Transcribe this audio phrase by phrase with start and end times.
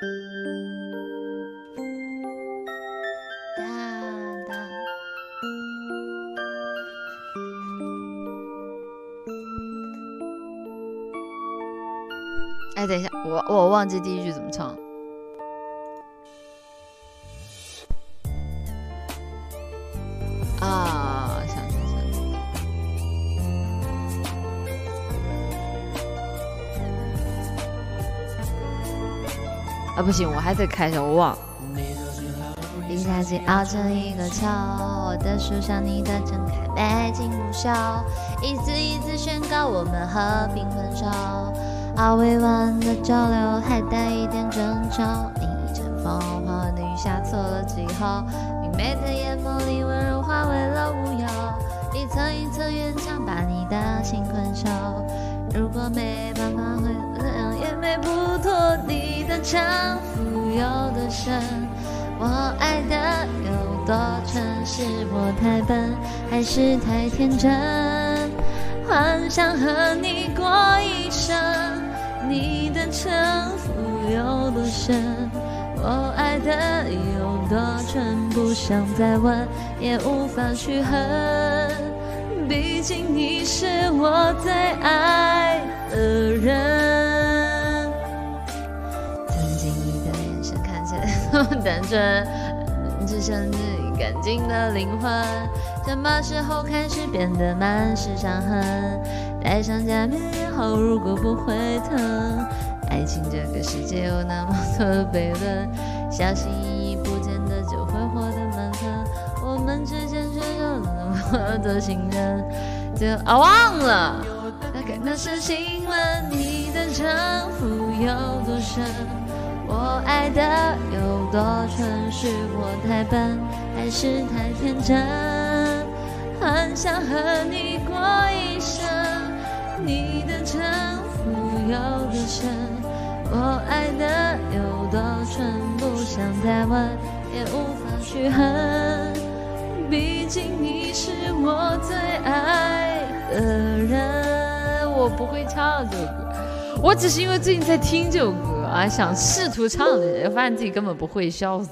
[0.00, 0.06] 哎，
[12.86, 14.74] 等一下，我我忘记第一句怎么唱。
[30.00, 31.38] 啊，不行，我还得开一下，我忘了。
[32.88, 37.70] 一下子熬成一个球，我的书上你的睁开，美景无效，
[38.42, 41.04] 一字一字宣告我们和平分手。
[41.96, 48.24] 啊，委婉的交流还带一点争吵，一阵风花的雨下错了记号，
[48.62, 54.66] 明媚的眼眸里温柔化为了无有，一层一层院墙把你的心困守。
[55.52, 56.32] 如果没
[59.42, 59.60] 城
[60.02, 60.60] 府有
[60.92, 61.32] 多深，
[62.18, 63.50] 我爱的有
[63.86, 63.96] 多
[64.26, 65.94] 纯，是我太笨，
[66.30, 67.50] 还是太天真？
[68.86, 70.44] 幻想和你过
[70.80, 71.34] 一生。
[72.28, 73.10] 你的城
[73.56, 73.72] 府
[74.12, 75.30] 有多深，
[75.76, 77.58] 我爱的有多
[77.90, 79.48] 纯，不想再问，
[79.80, 81.70] 也无法去恨。
[82.48, 84.99] 毕竟你是我最爱
[89.68, 95.10] 你的眼神看起来那么单纯，只剩你干净的灵魂，
[95.86, 99.00] 什么时候开始变得满是伤痕？
[99.42, 100.20] 戴上假面
[100.56, 101.54] 后，如果不会
[101.88, 102.46] 疼，
[102.88, 105.68] 爱情这个世界有那么多悖论，
[106.10, 108.90] 小心翼翼不见得就会获得满分。
[109.42, 112.44] 我们之间却有那么多信任，
[112.94, 114.24] 就啊忘了，
[114.74, 115.98] 大概那是新闻。
[116.30, 117.06] 你的城
[117.52, 118.12] 府有
[118.44, 118.84] 多深，
[119.72, 120.42] 我爱的
[120.92, 121.40] 有多
[121.76, 122.26] 蠢，是
[122.58, 123.38] 我太笨，
[123.76, 124.98] 还是太天真？
[126.40, 127.96] 很想和你过
[128.32, 128.84] 一生。
[129.86, 130.60] 你的城
[131.14, 131.30] 府
[131.68, 131.78] 有
[132.10, 132.50] 多深，
[133.30, 134.60] 我爱的有
[134.90, 136.90] 多蠢，不想再问，
[137.32, 139.14] 也无法去恨。
[139.88, 143.40] 毕竟你是我最爱的
[143.78, 144.90] 人。
[144.92, 146.34] 我不会唱这首歌，
[146.82, 149.86] 我只是因为最近在听这首歌还，想试图唱，
[150.34, 151.70] 发现自己根本不会，笑死。